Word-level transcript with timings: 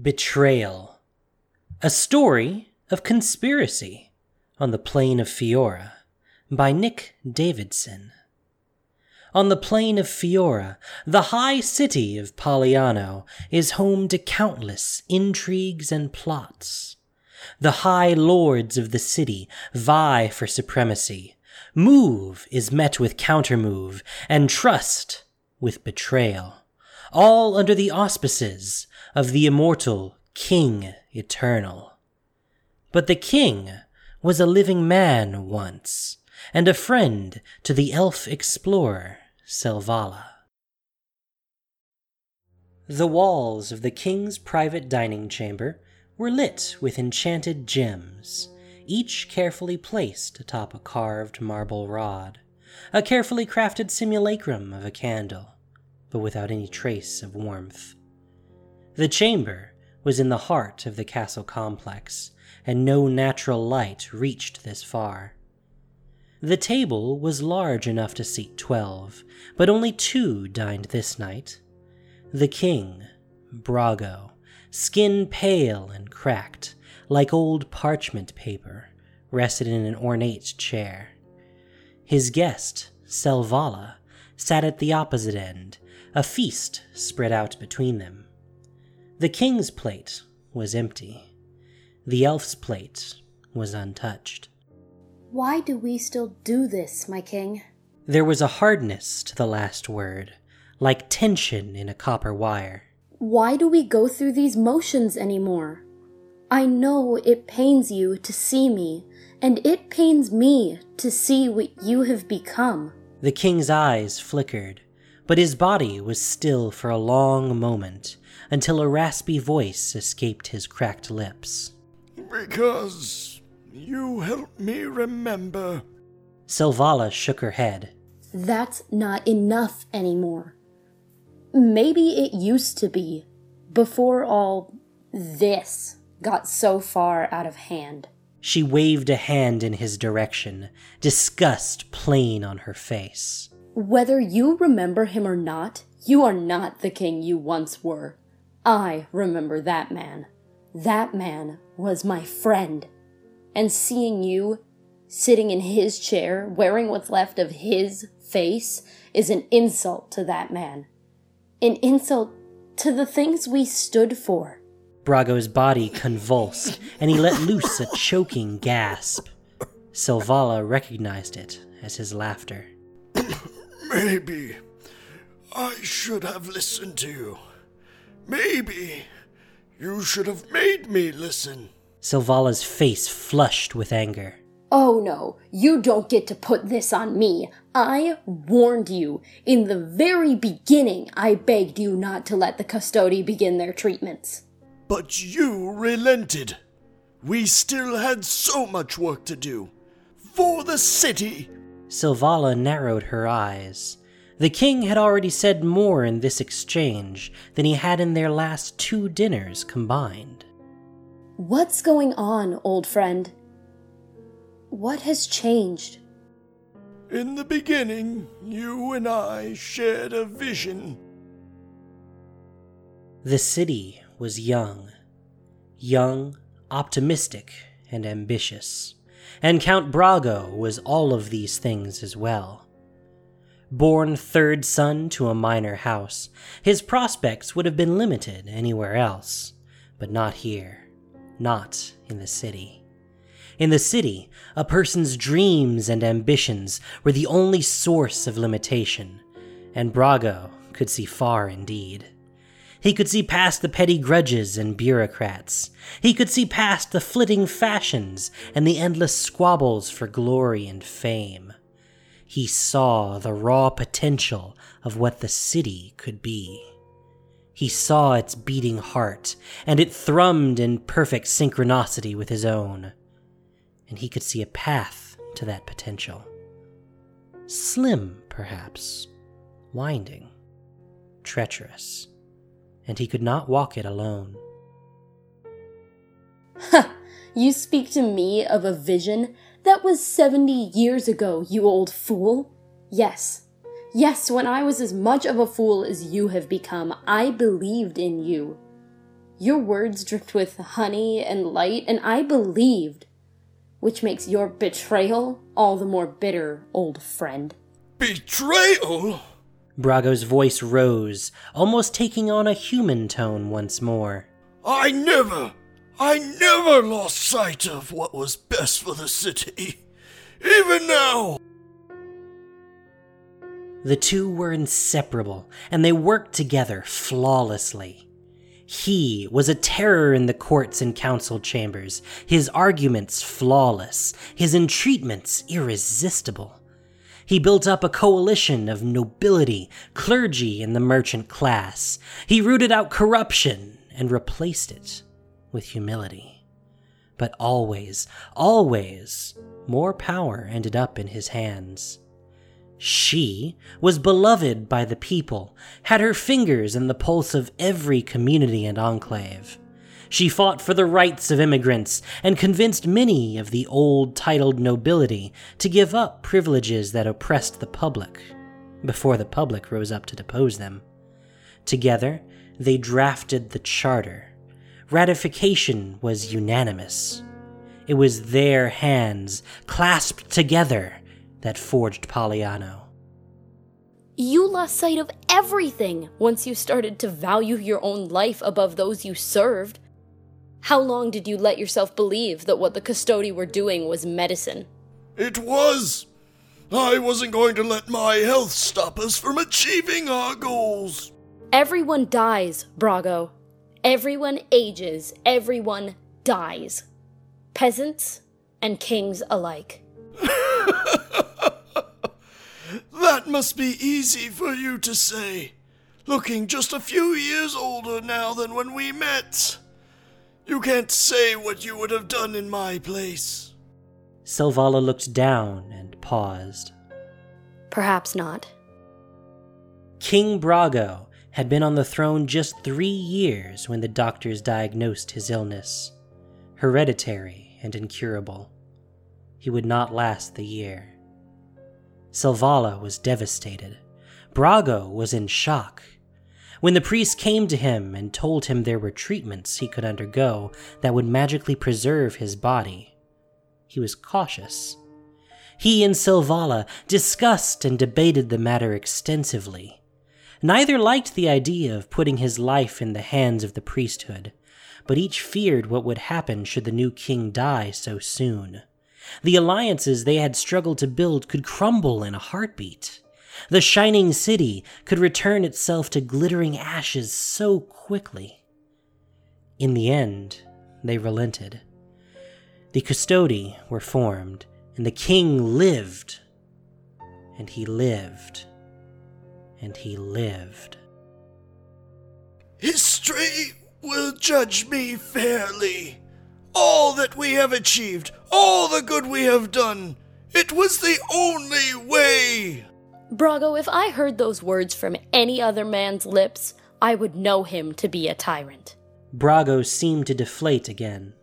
Betrayal. 0.00 1.00
A 1.82 1.90
story 1.90 2.68
of 2.88 3.02
conspiracy 3.02 4.12
on 4.60 4.70
the 4.70 4.78
plane 4.78 5.18
of 5.18 5.26
Fiora 5.26 5.92
by 6.48 6.70
Nick 6.70 7.16
Davidson. 7.28 8.12
On 9.34 9.48
the 9.48 9.56
plane 9.56 9.98
of 9.98 10.06
Fiora, 10.06 10.76
the 11.04 11.32
high 11.32 11.58
city 11.58 12.16
of 12.16 12.36
Paliano 12.36 13.24
is 13.50 13.72
home 13.72 14.06
to 14.08 14.18
countless 14.18 15.02
intrigues 15.08 15.90
and 15.90 16.12
plots. 16.12 16.94
The 17.58 17.82
high 17.82 18.12
lords 18.12 18.78
of 18.78 18.92
the 18.92 19.00
city 19.00 19.48
vie 19.74 20.28
for 20.28 20.46
supremacy. 20.46 21.34
Move 21.74 22.46
is 22.52 22.70
met 22.70 23.00
with 23.00 23.16
countermove, 23.16 24.02
and 24.28 24.48
trust 24.48 25.24
with 25.58 25.82
betrayal 25.82 26.58
all 27.12 27.56
under 27.56 27.74
the 27.74 27.90
auspices 27.90 28.86
of 29.14 29.32
the 29.32 29.46
immortal 29.46 30.16
King 30.34 30.94
Eternal. 31.12 31.92
But 32.92 33.06
the 33.06 33.16
king 33.16 33.70
was 34.22 34.40
a 34.40 34.46
living 34.46 34.86
man 34.86 35.46
once, 35.46 36.18
and 36.52 36.68
a 36.68 36.74
friend 36.74 37.40
to 37.62 37.74
the 37.74 37.92
elf 37.92 38.28
explorer 38.28 39.18
Selvala. 39.46 40.24
The 42.86 43.06
walls 43.06 43.70
of 43.70 43.82
the 43.82 43.90
king's 43.90 44.38
private 44.38 44.88
dining 44.88 45.28
chamber 45.28 45.80
were 46.16 46.30
lit 46.30 46.76
with 46.80 46.98
enchanted 46.98 47.66
gems, 47.66 48.48
each 48.86 49.28
carefully 49.28 49.76
placed 49.76 50.40
atop 50.40 50.74
a 50.74 50.78
carved 50.78 51.40
marble 51.40 51.86
rod, 51.86 52.38
a 52.92 53.02
carefully 53.02 53.44
crafted 53.44 53.90
simulacrum 53.90 54.72
of 54.72 54.84
a 54.84 54.90
candle 54.90 55.57
but 56.10 56.20
without 56.20 56.50
any 56.50 56.68
trace 56.68 57.22
of 57.22 57.34
warmth. 57.34 57.94
The 58.94 59.08
chamber 59.08 59.74
was 60.04 60.18
in 60.18 60.28
the 60.28 60.38
heart 60.38 60.86
of 60.86 60.96
the 60.96 61.04
castle 61.04 61.44
complex, 61.44 62.30
and 62.66 62.84
no 62.84 63.08
natural 63.08 63.66
light 63.66 64.12
reached 64.12 64.64
this 64.64 64.82
far. 64.82 65.34
The 66.40 66.56
table 66.56 67.18
was 67.18 67.42
large 67.42 67.86
enough 67.86 68.14
to 68.14 68.24
seat 68.24 68.56
twelve, 68.56 69.24
but 69.56 69.68
only 69.68 69.92
two 69.92 70.48
dined 70.48 70.86
this 70.86 71.18
night. 71.18 71.60
The 72.32 72.48
king, 72.48 73.02
Brago, 73.52 74.30
skin 74.70 75.26
pale 75.26 75.90
and 75.90 76.10
cracked, 76.10 76.76
like 77.08 77.32
old 77.32 77.70
parchment 77.70 78.34
paper, 78.34 78.88
rested 79.30 79.66
in 79.66 79.84
an 79.84 79.96
ornate 79.96 80.54
chair. 80.58 81.08
His 82.04 82.30
guest, 82.30 82.90
Selvala, 83.06 83.96
sat 84.36 84.64
at 84.64 84.78
the 84.78 84.92
opposite 84.92 85.34
end, 85.34 85.78
a 86.14 86.22
feast 86.22 86.82
spread 86.92 87.32
out 87.32 87.58
between 87.58 87.98
them. 87.98 88.26
The 89.18 89.28
king's 89.28 89.70
plate 89.70 90.22
was 90.52 90.74
empty. 90.74 91.22
The 92.06 92.24
elf's 92.24 92.54
plate 92.54 93.16
was 93.52 93.74
untouched. 93.74 94.48
Why 95.30 95.60
do 95.60 95.76
we 95.76 95.98
still 95.98 96.36
do 96.44 96.66
this, 96.66 97.08
my 97.08 97.20
king? 97.20 97.62
There 98.06 98.24
was 98.24 98.40
a 98.40 98.46
hardness 98.46 99.22
to 99.24 99.34
the 99.34 99.46
last 99.46 99.88
word, 99.88 100.34
like 100.80 101.10
tension 101.10 101.76
in 101.76 101.88
a 101.88 101.94
copper 101.94 102.32
wire. 102.32 102.84
Why 103.18 103.56
do 103.56 103.68
we 103.68 103.82
go 103.82 104.08
through 104.08 104.32
these 104.32 104.56
motions 104.56 105.16
anymore? 105.16 105.84
I 106.50 106.64
know 106.64 107.16
it 107.16 107.46
pains 107.46 107.90
you 107.90 108.16
to 108.16 108.32
see 108.32 108.70
me, 108.70 109.04
and 109.42 109.64
it 109.66 109.90
pains 109.90 110.32
me 110.32 110.80
to 110.96 111.10
see 111.10 111.48
what 111.48 111.70
you 111.82 112.02
have 112.02 112.26
become. 112.26 112.92
The 113.20 113.32
king's 113.32 113.68
eyes 113.68 114.18
flickered, 114.18 114.80
but 115.28 115.38
his 115.38 115.54
body 115.54 116.00
was 116.00 116.20
still 116.20 116.70
for 116.70 116.88
a 116.88 116.96
long 116.96 117.60
moment 117.60 118.16
until 118.50 118.80
a 118.80 118.88
raspy 118.88 119.38
voice 119.38 119.94
escaped 119.94 120.48
his 120.48 120.66
cracked 120.66 121.10
lips. 121.10 121.74
Because 122.32 123.42
you 123.70 124.20
help 124.20 124.58
me 124.58 124.80
remember. 124.84 125.82
Selvala 126.46 127.12
shook 127.12 127.40
her 127.40 127.50
head. 127.52 127.92
That's 128.32 128.82
not 128.90 129.28
enough 129.28 129.84
anymore. 129.92 130.56
Maybe 131.52 132.24
it 132.24 132.32
used 132.32 132.78
to 132.78 132.88
be, 132.88 133.26
before 133.70 134.24
all 134.24 134.74
this 135.12 135.96
got 136.22 136.48
so 136.48 136.80
far 136.80 137.28
out 137.30 137.46
of 137.46 137.56
hand. 137.56 138.08
She 138.40 138.62
waved 138.62 139.10
a 139.10 139.16
hand 139.16 139.62
in 139.62 139.74
his 139.74 139.98
direction, 139.98 140.70
disgust 141.02 141.90
plain 141.90 142.44
on 142.44 142.58
her 142.58 142.74
face. 142.74 143.50
Whether 143.74 144.18
you 144.20 144.56
remember 144.56 145.04
him 145.04 145.26
or 145.26 145.36
not, 145.36 145.84
you 146.04 146.24
are 146.24 146.32
not 146.32 146.80
the 146.80 146.90
king 146.90 147.22
you 147.22 147.38
once 147.38 147.82
were. 147.84 148.16
I 148.64 149.06
remember 149.12 149.60
that 149.60 149.90
man. 149.90 150.26
That 150.74 151.14
man 151.14 151.58
was 151.76 152.04
my 152.04 152.24
friend. 152.24 152.86
And 153.54 153.72
seeing 153.72 154.22
you 154.22 154.58
sitting 155.08 155.50
in 155.50 155.60
his 155.60 155.98
chair, 155.98 156.52
wearing 156.54 156.88
what's 156.88 157.10
left 157.10 157.38
of 157.38 157.50
his 157.50 158.08
face, 158.20 158.82
is 159.14 159.30
an 159.30 159.44
insult 159.50 160.10
to 160.12 160.24
that 160.24 160.52
man. 160.52 160.86
An 161.62 161.76
insult 161.76 162.32
to 162.76 162.92
the 162.92 163.06
things 163.06 163.48
we 163.48 163.64
stood 163.64 164.16
for. 164.16 164.60
Brago's 165.04 165.48
body 165.48 165.88
convulsed, 165.88 166.78
and 167.00 167.10
he 167.10 167.18
let 167.18 167.40
loose 167.40 167.80
a 167.80 167.86
choking 167.96 168.58
gasp. 168.58 169.28
Selvala 169.92 170.68
recognized 170.68 171.36
it 171.36 171.64
as 171.82 171.96
his 171.96 172.12
laughter. 172.12 172.66
Maybe 173.88 174.56
I 175.54 175.74
should 175.82 176.24
have 176.24 176.48
listened 176.48 176.98
to 176.98 177.08
you. 177.08 177.38
Maybe 178.26 179.04
you 179.80 180.02
should 180.02 180.26
have 180.26 180.50
made 180.50 180.90
me 180.90 181.10
listen. 181.10 181.70
Selvala's 182.00 182.62
face 182.62 183.08
flushed 183.08 183.74
with 183.74 183.92
anger. 183.92 184.36
Oh 184.70 185.00
no, 185.00 185.38
you 185.50 185.80
don't 185.80 186.10
get 186.10 186.26
to 186.26 186.34
put 186.34 186.68
this 186.68 186.92
on 186.92 187.18
me. 187.18 187.50
I 187.74 188.18
warned 188.26 188.90
you. 188.90 189.22
In 189.46 189.64
the 189.64 189.78
very 189.78 190.34
beginning, 190.34 191.10
I 191.14 191.36
begged 191.36 191.78
you 191.78 191.96
not 191.96 192.26
to 192.26 192.36
let 192.36 192.58
the 192.58 192.64
custodi 192.64 193.24
begin 193.24 193.56
their 193.56 193.72
treatments. 193.72 194.42
But 194.86 195.22
you 195.24 195.70
relented. 195.70 196.58
We 197.22 197.46
still 197.46 197.96
had 197.96 198.24
so 198.24 198.66
much 198.66 198.98
work 198.98 199.24
to 199.26 199.36
do. 199.36 199.70
For 200.34 200.62
the 200.62 200.78
city 200.78 201.48
Selvala 201.88 202.56
narrowed 202.56 203.04
her 203.04 203.26
eyes. 203.26 203.96
The 204.38 204.50
king 204.50 204.82
had 204.82 204.98
already 204.98 205.30
said 205.30 205.64
more 205.64 206.04
in 206.04 206.20
this 206.20 206.40
exchange 206.40 207.32
than 207.54 207.64
he 207.64 207.74
had 207.74 207.98
in 207.98 208.14
their 208.14 208.30
last 208.30 208.78
two 208.78 209.08
dinners 209.08 209.64
combined. 209.64 210.44
What's 211.36 211.82
going 211.82 212.12
on, 212.14 212.60
old 212.62 212.86
friend? 212.86 213.32
What 214.70 215.00
has 215.00 215.26
changed? 215.26 215.98
In 217.10 217.34
the 217.34 217.44
beginning, 217.44 218.28
you 218.44 218.92
and 218.92 219.08
I 219.08 219.54
shared 219.54 220.12
a 220.12 220.26
vision. 220.26 220.98
The 223.24 223.38
city 223.38 224.02
was 224.18 224.38
young. 224.38 224.90
Young, 225.78 226.36
optimistic, 226.70 227.52
and 227.90 228.04
ambitious 228.04 228.94
and 229.42 229.60
Count 229.60 229.90
Brago 229.90 230.56
was 230.56 230.78
all 230.80 231.14
of 231.14 231.30
these 231.30 231.58
things 231.58 232.02
as 232.02 232.16
well. 232.16 232.66
Born 233.70 234.16
third 234.16 234.64
son 234.64 235.08
to 235.10 235.28
a 235.28 235.34
minor 235.34 235.74
house, 235.74 236.30
his 236.62 236.80
prospects 236.80 237.54
would 237.54 237.66
have 237.66 237.76
been 237.76 237.98
limited 237.98 238.48
anywhere 238.48 238.96
else, 238.96 239.52
but 239.98 240.10
not 240.10 240.34
here, 240.34 240.88
not 241.38 241.92
in 242.08 242.18
the 242.18 242.26
city. 242.26 242.82
In 243.58 243.70
the 243.70 243.78
city, 243.78 244.30
a 244.56 244.64
person's 244.64 245.16
dreams 245.16 245.88
and 245.88 246.02
ambitions 246.02 246.80
were 247.02 247.12
the 247.12 247.26
only 247.26 247.60
source 247.60 248.26
of 248.26 248.38
limitation, 248.38 249.20
and 249.74 249.92
Brago 249.92 250.50
could 250.72 250.88
see 250.88 251.04
far 251.04 251.48
indeed. 251.48 252.06
He 252.80 252.92
could 252.92 253.08
see 253.08 253.22
past 253.22 253.62
the 253.62 253.68
petty 253.68 253.98
grudges 253.98 254.56
and 254.56 254.76
bureaucrats. 254.76 255.70
He 256.00 256.14
could 256.14 256.30
see 256.30 256.46
past 256.46 256.92
the 256.92 257.00
flitting 257.00 257.46
fashions 257.46 258.30
and 258.54 258.66
the 258.66 258.78
endless 258.78 259.16
squabbles 259.16 259.90
for 259.90 260.06
glory 260.06 260.68
and 260.68 260.82
fame. 260.84 261.52
He 262.24 262.46
saw 262.46 263.18
the 263.18 263.32
raw 263.32 263.70
potential 263.70 264.56
of 264.84 264.96
what 264.96 265.20
the 265.20 265.28
city 265.28 265.94
could 265.96 266.22
be. 266.22 266.62
He 267.54 267.68
saw 267.68 268.12
its 268.12 268.36
beating 268.36 268.78
heart, 268.78 269.34
and 269.66 269.80
it 269.80 269.88
thrummed 269.88 270.60
in 270.60 270.78
perfect 270.78 271.26
synchronicity 271.26 272.14
with 272.14 272.28
his 272.28 272.44
own. 272.44 272.92
And 273.88 273.98
he 273.98 274.08
could 274.08 274.22
see 274.22 274.42
a 274.42 274.46
path 274.46 275.16
to 275.34 275.44
that 275.46 275.66
potential. 275.66 276.24
Slim, 277.46 278.22
perhaps, 278.28 279.08
winding, 279.72 280.28
treacherous 281.24 282.07
and 282.88 282.98
he 282.98 283.06
could 283.06 283.22
not 283.22 283.48
walk 283.48 283.76
it 283.76 283.84
alone. 283.84 284.34
Ha! 286.72 286.92
you 287.34 287.52
speak 287.52 287.90
to 287.92 288.02
me 288.02 288.44
of 288.44 288.64
a 288.64 288.74
vision 288.74 289.36
that 289.64 289.84
was 289.84 290.04
seventy 290.04 290.70
years 290.74 291.06
ago, 291.06 291.44
you 291.48 291.64
old 291.64 291.92
fool. 291.92 292.50
Yes, 292.90 293.42
yes, 293.94 294.30
when 294.30 294.46
I 294.46 294.62
was 294.62 294.80
as 294.80 294.92
much 294.92 295.26
of 295.26 295.38
a 295.38 295.46
fool 295.46 295.84
as 295.84 296.06
you 296.06 296.28
have 296.28 296.48
become, 296.48 296.94
I 297.06 297.30
believed 297.30 297.98
in 297.98 298.24
you. 298.24 298.58
Your 299.38 299.58
words 299.58 300.04
dripped 300.04 300.34
with 300.34 300.56
honey 300.56 301.22
and 301.24 301.46
light, 301.46 301.84
and 301.86 302.00
I 302.02 302.22
believed, 302.22 303.06
which 303.78 304.02
makes 304.02 304.26
your 304.26 304.48
betrayal 304.48 305.40
all 305.56 305.76
the 305.76 305.84
more 305.84 306.06
bitter, 306.06 306.64
old 306.72 307.00
friend. 307.00 307.54
Betrayal? 307.98 309.20
Brago's 309.78 310.24
voice 310.24 310.60
rose, 310.60 311.30
almost 311.54 311.94
taking 311.94 312.32
on 312.32 312.48
a 312.48 312.52
human 312.52 313.06
tone 313.06 313.48
once 313.48 313.80
more. 313.80 314.26
I 314.64 314.90
never, 314.90 315.52
I 316.00 316.18
never 316.18 316.82
lost 316.82 317.16
sight 317.16 317.64
of 317.66 317.92
what 317.92 318.12
was 318.12 318.34
best 318.34 318.82
for 318.82 318.94
the 318.94 319.06
city. 319.06 319.84
Even 320.44 320.88
now. 320.88 321.38
The 323.84 323.96
two 323.96 324.28
were 324.28 324.52
inseparable, 324.52 325.48
and 325.70 325.84
they 325.84 325.92
worked 325.92 326.32
together 326.32 326.82
flawlessly. 326.84 328.08
He 328.66 329.28
was 329.30 329.48
a 329.48 329.54
terror 329.54 330.12
in 330.12 330.26
the 330.26 330.34
courts 330.34 330.82
and 330.82 330.94
council 330.94 331.38
chambers, 331.38 332.02
his 332.26 332.48
arguments 332.50 333.22
flawless, 333.22 334.12
his 334.34 334.54
entreatments 334.54 335.44
irresistible. 335.48 336.60
He 337.28 337.38
built 337.38 337.66
up 337.66 337.84
a 337.84 337.90
coalition 337.90 338.70
of 338.70 338.82
nobility, 338.82 339.68
clergy, 339.92 340.62
and 340.62 340.74
the 340.74 340.80
merchant 340.80 341.28
class. 341.28 341.98
He 342.26 342.40
rooted 342.40 342.72
out 342.72 342.88
corruption 342.88 343.76
and 343.94 344.10
replaced 344.10 344.72
it 344.72 345.02
with 345.52 345.64
humility. 345.64 346.46
But 347.18 347.34
always, 347.38 348.08
always, 348.34 349.34
more 349.66 349.92
power 349.92 350.48
ended 350.50 350.74
up 350.74 350.98
in 350.98 351.08
his 351.08 351.28
hands. 351.28 351.98
She 352.78 353.58
was 353.82 353.98
beloved 353.98 354.66
by 354.66 354.86
the 354.86 354.96
people, 354.96 355.54
had 355.82 356.00
her 356.00 356.14
fingers 356.14 356.74
in 356.74 356.86
the 356.86 356.94
pulse 356.94 357.34
of 357.34 357.50
every 357.58 358.00
community 358.00 358.64
and 358.64 358.78
enclave. 358.78 359.58
She 360.08 360.28
fought 360.28 360.62
for 360.62 360.74
the 360.74 360.86
rights 360.86 361.30
of 361.30 361.40
immigrants 361.40 362.02
and 362.22 362.38
convinced 362.38 362.86
many 362.86 363.38
of 363.38 363.50
the 363.50 363.66
old 363.66 364.16
titled 364.16 364.58
nobility 364.58 365.32
to 365.58 365.68
give 365.68 365.94
up 365.94 366.22
privileges 366.22 366.92
that 366.92 367.06
oppressed 367.06 367.60
the 367.60 367.66
public, 367.66 368.20
before 368.84 369.16
the 369.16 369.24
public 369.24 369.70
rose 369.70 369.92
up 369.92 370.06
to 370.06 370.16
depose 370.16 370.58
them. 370.58 370.82
Together, 371.66 372.22
they 372.58 372.78
drafted 372.78 373.50
the 373.50 373.58
charter. 373.58 374.32
Ratification 374.90 375.98
was 376.00 376.32
unanimous. 376.32 377.22
It 377.86 377.94
was 377.94 378.30
their 378.30 378.68
hands, 378.68 379.42
clasped 379.66 380.30
together, 380.30 380.96
that 381.40 381.58
forged 381.58 382.08
Paliano. 382.08 382.82
You 384.16 384.48
lost 384.48 384.76
sight 384.76 384.98
of 384.98 385.10
everything 385.28 386.08
once 386.18 386.46
you 386.46 386.54
started 386.54 386.98
to 386.98 387.08
value 387.08 387.56
your 387.56 387.82
own 387.84 388.08
life 388.08 388.42
above 388.44 388.76
those 388.76 389.04
you 389.04 389.14
served. 389.14 389.78
How 390.62 390.80
long 390.80 391.10
did 391.10 391.26
you 391.26 391.36
let 391.36 391.58
yourself 391.58 391.96
believe 391.96 392.44
that 392.46 392.58
what 392.58 392.74
the 392.74 392.80
custodi 392.80 393.32
were 393.32 393.46
doing 393.46 393.88
was 393.88 394.04
medicine? 394.04 394.66
It 395.16 395.38
was. 395.38 396.06
I 396.70 396.98
wasn't 396.98 397.32
going 397.32 397.54
to 397.54 397.62
let 397.62 397.88
my 397.88 398.16
health 398.16 398.50
stop 398.50 398.98
us 398.98 399.16
from 399.16 399.38
achieving 399.38 400.08
our 400.08 400.34
goals. 400.34 401.12
Everyone 401.52 402.08
dies, 402.10 402.66
Brago. 402.78 403.30
Everyone 403.82 404.40
ages. 404.52 405.14
Everyone 405.24 405.94
dies. 406.24 406.84
Peasants 407.54 408.20
and 408.60 408.78
kings 408.78 409.22
alike. 409.30 409.82
that 412.92 413.26
must 413.26 413.56
be 413.56 413.76
easy 413.80 414.28
for 414.28 414.52
you 414.52 414.76
to 414.78 414.94
say, 414.94 415.52
looking 416.06 416.46
just 416.46 416.74
a 416.74 416.80
few 416.80 417.14
years 417.14 417.54
older 417.56 418.02
now 418.02 418.34
than 418.34 418.54
when 418.54 418.74
we 418.74 418.92
met. 418.92 419.56
You 420.48 420.60
can't 420.60 420.90
say 420.90 421.36
what 421.36 421.64
you 421.64 421.76
would 421.76 421.90
have 421.90 422.08
done 422.08 422.34
in 422.34 422.48
my 422.48 422.78
place. 422.78 423.52
Selvala 424.24 424.82
looked 424.82 425.12
down 425.12 425.70
and 425.72 426.00
paused. 426.00 426.72
Perhaps 427.70 428.14
not. 428.14 428.50
King 430.00 430.40
Brago 430.40 431.06
had 431.32 431.50
been 431.50 431.62
on 431.62 431.74
the 431.74 431.84
throne 431.84 432.26
just 432.26 432.64
three 432.64 432.86
years 432.86 433.68
when 433.68 433.80
the 433.80 433.88
doctors 433.88 434.40
diagnosed 434.40 435.10
his 435.10 435.30
illness 435.30 435.92
hereditary 436.54 437.56
and 437.62 437.76
incurable. 437.76 438.50
He 439.38 439.48
would 439.48 439.66
not 439.66 439.94
last 439.94 440.34
the 440.34 440.44
year. 440.44 440.92
Selvala 442.10 442.80
was 442.80 442.98
devastated. 442.98 443.78
Brago 444.34 444.90
was 444.90 445.12
in 445.12 445.28
shock. 445.28 445.84
When 446.60 446.74
the 446.74 446.80
priest 446.80 447.18
came 447.18 447.46
to 447.48 447.56
him 447.56 447.94
and 447.94 448.12
told 448.12 448.46
him 448.46 448.62
there 448.62 448.78
were 448.78 448.90
treatments 448.90 449.58
he 449.58 449.68
could 449.68 449.84
undergo 449.84 450.50
that 450.80 450.94
would 450.94 451.06
magically 451.06 451.54
preserve 451.54 452.16
his 452.16 452.34
body, 452.34 452.96
he 453.68 453.78
was 453.78 453.94
cautious. 453.94 454.76
He 455.58 455.84
and 455.84 455.94
Selvala 455.94 456.66
discussed 456.86 457.64
and 457.64 457.78
debated 457.78 458.28
the 458.28 458.38
matter 458.38 458.72
extensively. 458.72 459.82
Neither 460.42 460.78
liked 460.78 461.14
the 461.14 461.28
idea 461.28 461.76
of 461.76 461.90
putting 461.90 462.16
his 462.16 462.38
life 462.38 462.80
in 462.80 462.92
the 462.92 463.00
hands 463.02 463.44
of 463.44 463.54
the 463.54 463.60
priesthood, 463.60 464.32
but 464.86 464.98
each 464.98 465.20
feared 465.20 465.66
what 465.66 465.84
would 465.84 465.98
happen 465.98 466.44
should 466.44 466.64
the 466.64 466.72
new 466.72 466.90
king 466.90 467.30
die 467.30 467.70
so 467.70 467.98
soon. 467.98 468.62
The 469.22 469.36
alliances 469.36 470.04
they 470.04 470.16
had 470.16 470.36
struggled 470.36 470.78
to 470.78 470.86
build 470.86 471.28
could 471.28 471.44
crumble 471.44 472.02
in 472.02 472.14
a 472.14 472.20
heartbeat. 472.20 473.00
The 473.50 473.60
shining 473.60 474.12
city 474.12 474.64
could 474.84 474.98
return 474.98 475.44
itself 475.44 475.90
to 475.90 476.00
glittering 476.00 476.56
ashes 476.56 477.12
so 477.12 477.60
quickly. 477.60 478.42
In 479.58 479.74
the 479.74 479.90
end, 479.90 480.42
they 480.84 480.98
relented. 480.98 481.60
The 482.72 482.80
custodi 482.80 483.56
were 483.68 483.80
formed, 483.80 484.46
and 484.76 484.84
the 484.84 484.90
king 484.90 485.56
lived. 485.58 486.20
And 487.38 487.48
he 487.48 487.66
lived. 487.66 488.44
And 489.60 489.76
he 489.76 489.96
lived. 489.96 490.76
History 492.58 493.54
will 493.82 494.12
judge 494.12 494.68
me 494.68 494.96
fairly. 494.96 495.98
All 496.54 496.92
that 496.94 497.16
we 497.16 497.32
have 497.34 497.52
achieved, 497.52 498.10
all 498.30 498.68
the 498.68 498.82
good 498.82 499.06
we 499.06 499.24
have 499.24 499.50
done, 499.50 499.96
it 500.32 500.52
was 500.52 500.78
the 500.78 500.98
only 501.12 501.86
way. 501.88 502.66
Brago, 503.12 503.58
if 503.58 503.68
I 503.68 503.90
heard 503.90 504.18
those 504.18 504.42
words 504.42 504.74
from 504.74 504.96
any 505.12 505.40
other 505.40 505.64
man's 505.64 506.04
lips, 506.04 506.54
I 506.80 506.94
would 506.94 507.16
know 507.16 507.42
him 507.42 507.72
to 507.74 507.88
be 507.88 508.08
a 508.08 508.14
tyrant. 508.14 508.76
Brago 509.16 509.64
seemed 509.64 510.06
to 510.08 510.14
deflate 510.14 510.68
again. 510.68 511.14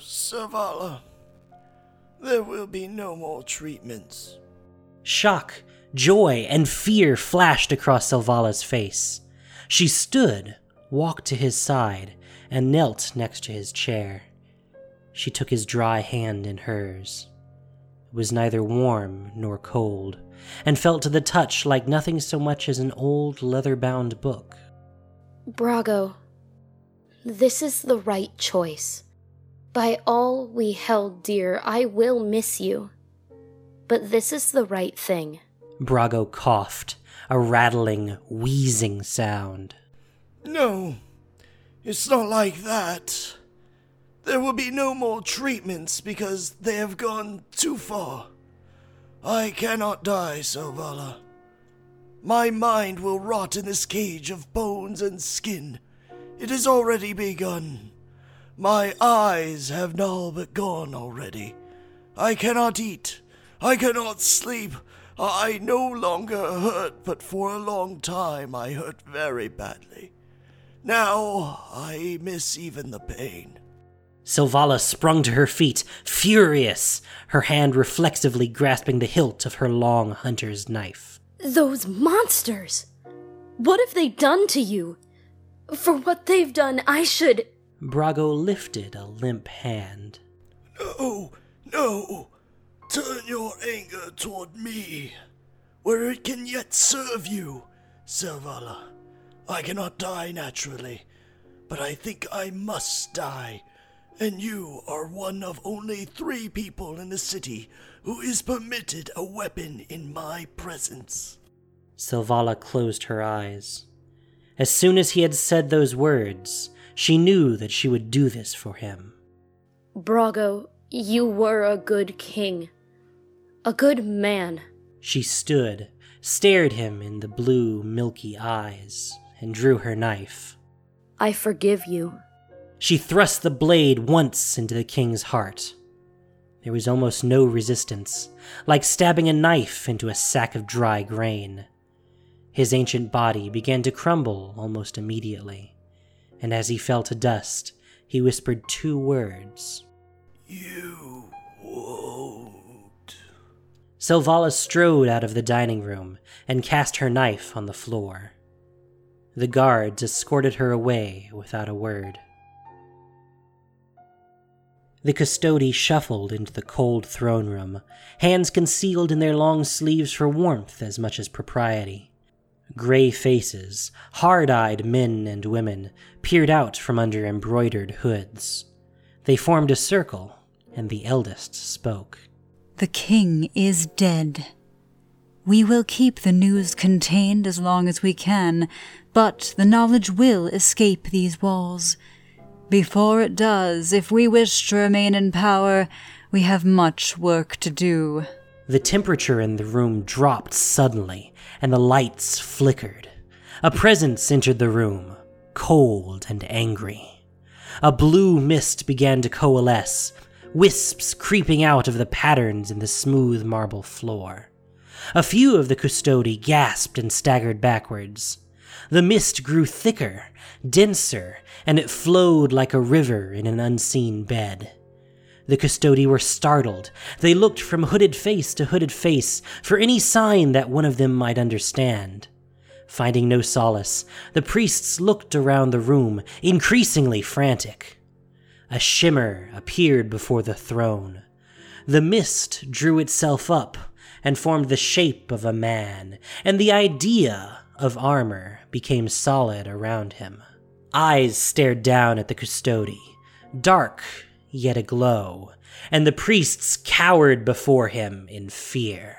Selvala, 0.00 1.00
there 2.20 2.42
will 2.42 2.66
be 2.66 2.86
no 2.86 3.16
more 3.16 3.42
treatments. 3.42 4.38
Shock, 5.02 5.62
joy, 5.94 6.46
and 6.48 6.68
fear 6.68 7.16
flashed 7.16 7.72
across 7.72 8.10
Selvala's 8.10 8.62
face. 8.62 9.20
She 9.66 9.88
stood, 9.88 10.56
walked 10.90 11.26
to 11.26 11.36
his 11.36 11.60
side, 11.60 12.14
and 12.50 12.72
knelt 12.72 13.12
next 13.14 13.44
to 13.44 13.52
his 13.52 13.72
chair. 13.72 14.22
She 15.12 15.30
took 15.30 15.50
his 15.50 15.66
dry 15.66 16.00
hand 16.00 16.46
in 16.46 16.58
hers. 16.58 17.26
It 18.10 18.14
was 18.14 18.32
neither 18.32 18.62
warm 18.62 19.32
nor 19.34 19.58
cold, 19.58 20.18
and 20.64 20.78
felt 20.78 21.02
to 21.02 21.08
the 21.08 21.20
touch 21.20 21.66
like 21.66 21.86
nothing 21.86 22.20
so 22.20 22.38
much 22.38 22.68
as 22.68 22.78
an 22.78 22.92
old 22.92 23.42
leather 23.42 23.76
bound 23.76 24.20
book. 24.20 24.56
Brago, 25.50 26.14
this 27.24 27.62
is 27.62 27.82
the 27.82 27.98
right 27.98 28.36
choice. 28.38 29.04
By 29.72 30.00
all 30.06 30.46
we 30.46 30.72
held 30.72 31.22
dear, 31.22 31.60
I 31.62 31.84
will 31.84 32.24
miss 32.24 32.60
you. 32.60 32.90
But 33.86 34.10
this 34.10 34.32
is 34.32 34.50
the 34.50 34.64
right 34.64 34.98
thing. 34.98 35.40
Brago 35.80 36.30
coughed, 36.30 36.96
a 37.30 37.38
rattling, 37.38 38.18
wheezing 38.28 39.02
sound. 39.02 39.74
No, 40.44 40.96
it's 41.84 42.08
not 42.08 42.28
like 42.28 42.62
that. 42.62 43.37
There 44.28 44.40
will 44.40 44.52
be 44.52 44.70
no 44.70 44.94
more 44.94 45.22
treatments 45.22 46.02
because 46.02 46.50
they 46.60 46.74
have 46.74 46.98
gone 46.98 47.44
too 47.50 47.78
far. 47.78 48.26
I 49.24 49.50
cannot 49.52 50.04
die, 50.04 50.40
Selvala. 50.40 51.16
My 52.22 52.50
mind 52.50 53.00
will 53.00 53.20
rot 53.20 53.56
in 53.56 53.64
this 53.64 53.86
cage 53.86 54.30
of 54.30 54.52
bones 54.52 55.00
and 55.00 55.22
skin. 55.22 55.80
It 56.38 56.50
has 56.50 56.66
already 56.66 57.14
begun. 57.14 57.90
My 58.58 58.94
eyes 59.00 59.70
have 59.70 59.98
all 59.98 60.30
but 60.30 60.52
gone 60.52 60.94
already. 60.94 61.54
I 62.14 62.34
cannot 62.34 62.78
eat. 62.78 63.22
I 63.62 63.76
cannot 63.76 64.20
sleep. 64.20 64.74
I 65.18 65.58
no 65.62 65.88
longer 65.88 66.36
hurt, 66.36 67.02
but 67.02 67.22
for 67.22 67.54
a 67.54 67.58
long 67.58 68.00
time 68.00 68.54
I 68.54 68.74
hurt 68.74 69.00
very 69.00 69.48
badly. 69.48 70.12
Now 70.84 71.64
I 71.72 72.18
miss 72.20 72.58
even 72.58 72.90
the 72.90 73.00
pain. 73.00 73.58
Selvala 74.28 74.78
sprung 74.78 75.22
to 75.22 75.30
her 75.30 75.46
feet, 75.46 75.84
furious, 76.04 77.00
her 77.28 77.40
hand 77.40 77.74
reflexively 77.74 78.46
grasping 78.46 78.98
the 78.98 79.06
hilt 79.06 79.46
of 79.46 79.54
her 79.54 79.70
long 79.70 80.10
hunter's 80.10 80.68
knife. 80.68 81.18
Those 81.42 81.86
monsters! 81.86 82.84
What 83.56 83.80
have 83.80 83.94
they 83.94 84.10
done 84.10 84.46
to 84.48 84.60
you? 84.60 84.98
For 85.74 85.96
what 85.96 86.26
they've 86.26 86.52
done, 86.52 86.82
I 86.86 87.04
should. 87.04 87.46
Brago 87.80 88.30
lifted 88.34 88.94
a 88.94 89.06
limp 89.06 89.48
hand. 89.48 90.18
No, 90.78 91.32
no. 91.72 92.28
Turn 92.90 93.22
your 93.26 93.54
anger 93.66 94.10
toward 94.14 94.54
me, 94.54 95.14
where 95.84 96.10
it 96.10 96.22
can 96.22 96.46
yet 96.46 96.74
serve 96.74 97.26
you, 97.26 97.62
Selvala. 98.06 98.88
I 99.48 99.62
cannot 99.62 99.96
die 99.96 100.32
naturally, 100.32 101.06
but 101.70 101.80
I 101.80 101.94
think 101.94 102.26
I 102.30 102.50
must 102.50 103.14
die, 103.14 103.62
and 104.20 104.40
you 104.40 104.82
are 104.86 105.06
one 105.06 105.42
of 105.42 105.60
only 105.64 106.04
three 106.04 106.48
people 106.48 106.98
in 106.98 107.08
the 107.08 107.18
city 107.18 107.70
who 108.02 108.20
is 108.20 108.42
permitted 108.42 109.10
a 109.14 109.24
weapon 109.24 109.84
in 109.88 110.12
my 110.12 110.46
presence. 110.56 111.38
Selvala 111.96 112.58
closed 112.58 113.04
her 113.04 113.22
eyes. 113.22 113.86
As 114.58 114.70
soon 114.70 114.98
as 114.98 115.10
he 115.10 115.22
had 115.22 115.34
said 115.34 115.70
those 115.70 115.94
words, 115.94 116.70
she 116.94 117.18
knew 117.18 117.56
that 117.56 117.70
she 117.70 117.88
would 117.88 118.10
do 118.10 118.28
this 118.28 118.54
for 118.54 118.74
him. 118.74 119.14
Brago, 119.96 120.66
you 120.90 121.26
were 121.26 121.64
a 121.64 121.76
good 121.76 122.18
king. 122.18 122.70
A 123.64 123.72
good 123.72 124.04
man. 124.04 124.60
She 125.00 125.22
stood, 125.22 125.88
stared 126.20 126.72
him 126.72 127.02
in 127.02 127.20
the 127.20 127.28
blue, 127.28 127.82
milky 127.82 128.38
eyes, 128.38 129.16
and 129.40 129.54
drew 129.54 129.78
her 129.78 129.94
knife. 129.94 130.56
I 131.20 131.32
forgive 131.32 131.86
you. 131.86 132.18
She 132.78 132.96
thrust 132.96 133.42
the 133.42 133.50
blade 133.50 134.00
once 134.00 134.56
into 134.56 134.74
the 134.74 134.84
king's 134.84 135.22
heart. 135.24 135.74
There 136.62 136.72
was 136.72 136.86
almost 136.86 137.24
no 137.24 137.44
resistance, 137.44 138.28
like 138.66 138.84
stabbing 138.84 139.28
a 139.28 139.32
knife 139.32 139.88
into 139.88 140.08
a 140.08 140.14
sack 140.14 140.54
of 140.54 140.66
dry 140.66 141.02
grain. 141.02 141.66
His 142.52 142.72
ancient 142.72 143.10
body 143.10 143.48
began 143.50 143.82
to 143.82 143.90
crumble 143.90 144.54
almost 144.56 144.98
immediately, 144.98 145.74
and 146.40 146.52
as 146.52 146.68
he 146.68 146.78
fell 146.78 147.02
to 147.04 147.14
dust, 147.14 147.72
he 148.06 148.20
whispered 148.20 148.68
two 148.68 148.98
words 148.98 149.84
You 150.46 151.30
won't. 151.62 153.16
Selvala 153.98 154.52
strode 154.52 155.08
out 155.08 155.24
of 155.24 155.34
the 155.34 155.42
dining 155.42 155.82
room 155.82 156.18
and 156.46 156.62
cast 156.62 156.96
her 156.96 157.10
knife 157.10 157.56
on 157.56 157.66
the 157.66 157.72
floor. 157.72 158.32
The 159.36 159.46
guards 159.46 160.02
escorted 160.02 160.54
her 160.56 160.70
away 160.72 161.30
without 161.32 161.68
a 161.68 161.74
word. 161.74 162.18
The 165.02 165.12
custodi 165.12 165.72
shuffled 165.72 166.32
into 166.32 166.52
the 166.52 166.62
cold 166.62 167.06
throne 167.06 167.46
room, 167.46 167.82
hands 168.18 168.50
concealed 168.50 169.12
in 169.12 169.20
their 169.20 169.36
long 169.36 169.64
sleeves 169.64 170.12
for 170.12 170.28
warmth 170.28 170.82
as 170.82 170.98
much 170.98 171.18
as 171.18 171.28
propriety. 171.28 172.10
Gray 172.76 173.10
faces, 173.10 173.92
hard 174.14 174.50
eyed 174.50 174.84
men 174.84 175.26
and 175.26 175.44
women, 175.44 175.90
peered 176.22 176.50
out 176.50 176.76
from 176.76 176.98
under 176.98 177.24
embroidered 177.24 177.92
hoods. 178.02 178.66
They 179.24 179.36
formed 179.36 179.70
a 179.70 179.76
circle, 179.76 180.36
and 180.74 180.90
the 180.90 181.04
eldest 181.04 181.54
spoke. 181.54 182.18
The 182.76 182.86
king 182.86 183.50
is 183.54 183.86
dead. 183.86 184.46
We 185.44 185.64
will 185.64 185.84
keep 185.84 186.20
the 186.20 186.32
news 186.32 186.74
contained 186.74 187.46
as 187.46 187.58
long 187.58 187.88
as 187.88 188.02
we 188.02 188.14
can, 188.14 188.68
but 189.12 189.54
the 189.56 189.64
knowledge 189.64 190.10
will 190.10 190.46
escape 190.48 191.04
these 191.04 191.40
walls. 191.40 191.96
Before 192.70 193.22
it 193.22 193.34
does, 193.34 193.94
if 193.94 194.10
we 194.10 194.28
wish 194.28 194.68
to 194.68 194.76
remain 194.76 195.14
in 195.14 195.32
power, 195.32 195.88
we 196.30 196.42
have 196.42 196.66
much 196.66 197.16
work 197.16 197.56
to 197.56 197.70
do. 197.70 198.24
The 198.68 198.78
temperature 198.78 199.40
in 199.40 199.56
the 199.56 199.64
room 199.64 200.02
dropped 200.02 200.52
suddenly, 200.52 201.32
and 201.62 201.72
the 201.72 201.80
lights 201.80 202.38
flickered. 202.38 203.08
A 203.62 203.70
presence 203.70 204.30
entered 204.30 204.58
the 204.58 204.68
room, 204.68 205.16
cold 205.54 206.26
and 206.28 206.44
angry. 206.50 207.24
A 207.82 207.90
blue 207.90 208.38
mist 208.38 208.86
began 208.86 209.22
to 209.22 209.30
coalesce, 209.30 210.12
wisps 210.52 211.14
creeping 211.14 211.62
out 211.62 211.88
of 211.88 211.96
the 211.96 212.04
patterns 212.04 212.70
in 212.70 212.80
the 212.80 212.86
smooth 212.86 213.44
marble 213.44 213.82
floor. 213.82 214.50
A 215.14 215.22
few 215.22 215.56
of 215.56 215.68
the 215.68 215.76
custodi 215.76 216.36
gasped 216.36 216.98
and 216.98 217.10
staggered 217.10 217.62
backwards. 217.62 218.38
The 218.90 219.02
mist 219.02 219.42
grew 219.42 219.66
thicker, 219.66 220.26
denser, 220.68 221.38
and 221.66 221.78
it 221.78 221.90
flowed 221.90 222.52
like 222.52 222.72
a 222.72 222.80
river 222.80 223.32
in 223.32 223.46
an 223.46 223.60
unseen 223.60 224.24
bed. 224.24 224.72
The 225.46 225.56
custodi 225.56 226.06
were 226.06 226.18
startled. 226.18 226.90
They 227.20 227.34
looked 227.34 227.60
from 227.60 227.84
hooded 227.84 228.16
face 228.16 228.54
to 228.54 228.66
hooded 228.66 228.92
face 228.92 229.42
for 229.62 229.78
any 229.78 229.98
sign 229.98 230.52
that 230.52 230.70
one 230.70 230.84
of 230.84 230.96
them 230.96 231.14
might 231.14 231.38
understand. 231.38 232.28
Finding 232.86 233.28
no 233.28 233.42
solace, 233.42 234.06
the 234.32 234.42
priests 234.42 235.00
looked 235.00 235.34
around 235.34 235.70
the 235.70 235.80
room, 235.80 236.22
increasingly 236.42 237.20
frantic. 237.20 237.98
A 238.70 238.78
shimmer 238.78 239.50
appeared 239.54 240.08
before 240.08 240.42
the 240.42 240.54
throne. 240.54 241.22
The 241.86 242.02
mist 242.02 242.70
drew 242.70 242.98
itself 242.98 243.50
up 243.50 243.76
and 244.24 244.38
formed 244.38 244.68
the 244.68 244.76
shape 244.76 245.30
of 245.30 245.44
a 245.44 245.52
man, 245.52 246.18
and 246.44 246.58
the 246.58 246.72
idea 246.72 247.60
of 247.78 247.96
armor 247.96 248.60
became 248.70 249.08
solid 249.08 249.66
around 249.66 250.14
him. 250.14 250.42
Eyes 250.92 251.36
stared 251.36 251.82
down 251.82 252.18
at 252.18 252.28
the 252.28 252.34
custodi, 252.34 253.00
dark 253.58 254.02
yet 254.50 254.76
aglow, 254.76 255.52
and 255.90 256.06
the 256.06 256.12
priests 256.12 256.76
cowered 256.76 257.44
before 257.44 257.88
him 257.88 258.26
in 258.28 258.48
fear. 258.48 259.16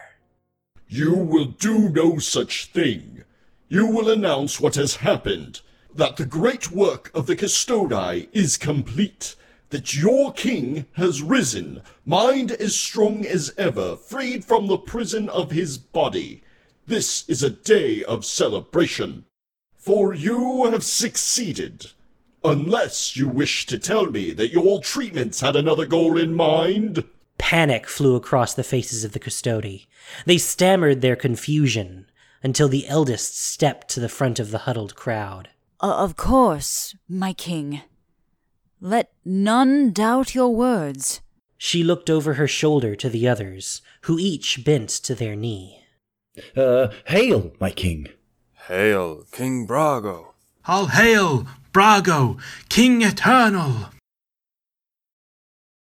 You 0.87 1.13
will 1.13 1.45
do 1.45 1.89
no 1.89 2.17
such 2.17 2.65
thing. 2.67 3.23
You 3.67 3.85
will 3.85 4.09
announce 4.09 4.59
what 4.59 4.75
has 4.75 4.97
happened, 4.97 5.61
that 5.93 6.17
the 6.17 6.25
great 6.25 6.71
work 6.71 7.11
of 7.13 7.27
the 7.27 7.35
Custodi 7.35 8.27
is 8.33 8.57
complete, 8.57 9.35
that 9.69 9.95
your 9.95 10.33
king 10.33 10.87
has 10.93 11.21
risen, 11.21 11.83
mind 12.05 12.51
as 12.51 12.75
strong 12.75 13.23
as 13.25 13.53
ever, 13.57 13.95
freed 13.95 14.43
from 14.43 14.65
the 14.65 14.77
prison 14.77 15.29
of 15.29 15.51
his 15.51 15.77
body. 15.77 16.43
This 16.89 17.29
is 17.29 17.43
a 17.43 17.51
day 17.51 18.03
of 18.03 18.25
celebration. 18.25 19.25
For 19.77 20.15
you 20.15 20.65
have 20.71 20.83
succeeded. 20.83 21.91
Unless 22.43 23.15
you 23.15 23.27
wish 23.27 23.67
to 23.67 23.77
tell 23.77 24.07
me 24.07 24.31
that 24.31 24.51
your 24.51 24.81
treatments 24.81 25.41
had 25.41 25.55
another 25.55 25.85
goal 25.85 26.17
in 26.17 26.33
mind. 26.33 27.03
Panic 27.37 27.85
flew 27.85 28.15
across 28.15 28.55
the 28.55 28.63
faces 28.63 29.03
of 29.03 29.11
the 29.11 29.19
custodi. 29.19 29.85
They 30.25 30.39
stammered 30.39 31.01
their 31.01 31.15
confusion 31.15 32.07
until 32.41 32.67
the 32.67 32.87
eldest 32.87 33.39
stepped 33.39 33.89
to 33.89 33.99
the 33.99 34.09
front 34.09 34.39
of 34.39 34.49
the 34.49 34.65
huddled 34.65 34.95
crowd. 34.95 35.49
Uh, 35.79 35.95
of 35.95 36.17
course, 36.17 36.95
my 37.07 37.33
king. 37.33 37.83
Let 38.81 39.11
none 39.23 39.91
doubt 39.91 40.33
your 40.33 40.55
words. 40.55 41.21
She 41.55 41.83
looked 41.83 42.09
over 42.09 42.33
her 42.33 42.47
shoulder 42.47 42.95
to 42.95 43.09
the 43.09 43.27
others, 43.27 43.83
who 44.01 44.17
each 44.17 44.65
bent 44.65 44.89
to 44.89 45.13
their 45.13 45.35
knee. 45.35 45.78
Uh, 46.55 46.87
hail, 47.05 47.53
my 47.59 47.71
king. 47.71 48.07
Hail, 48.67 49.25
King 49.31 49.67
Brago. 49.67 50.33
All 50.67 50.87
hail, 50.87 51.47
Brago, 51.73 52.39
King 52.69 53.01
Eternal! 53.01 53.89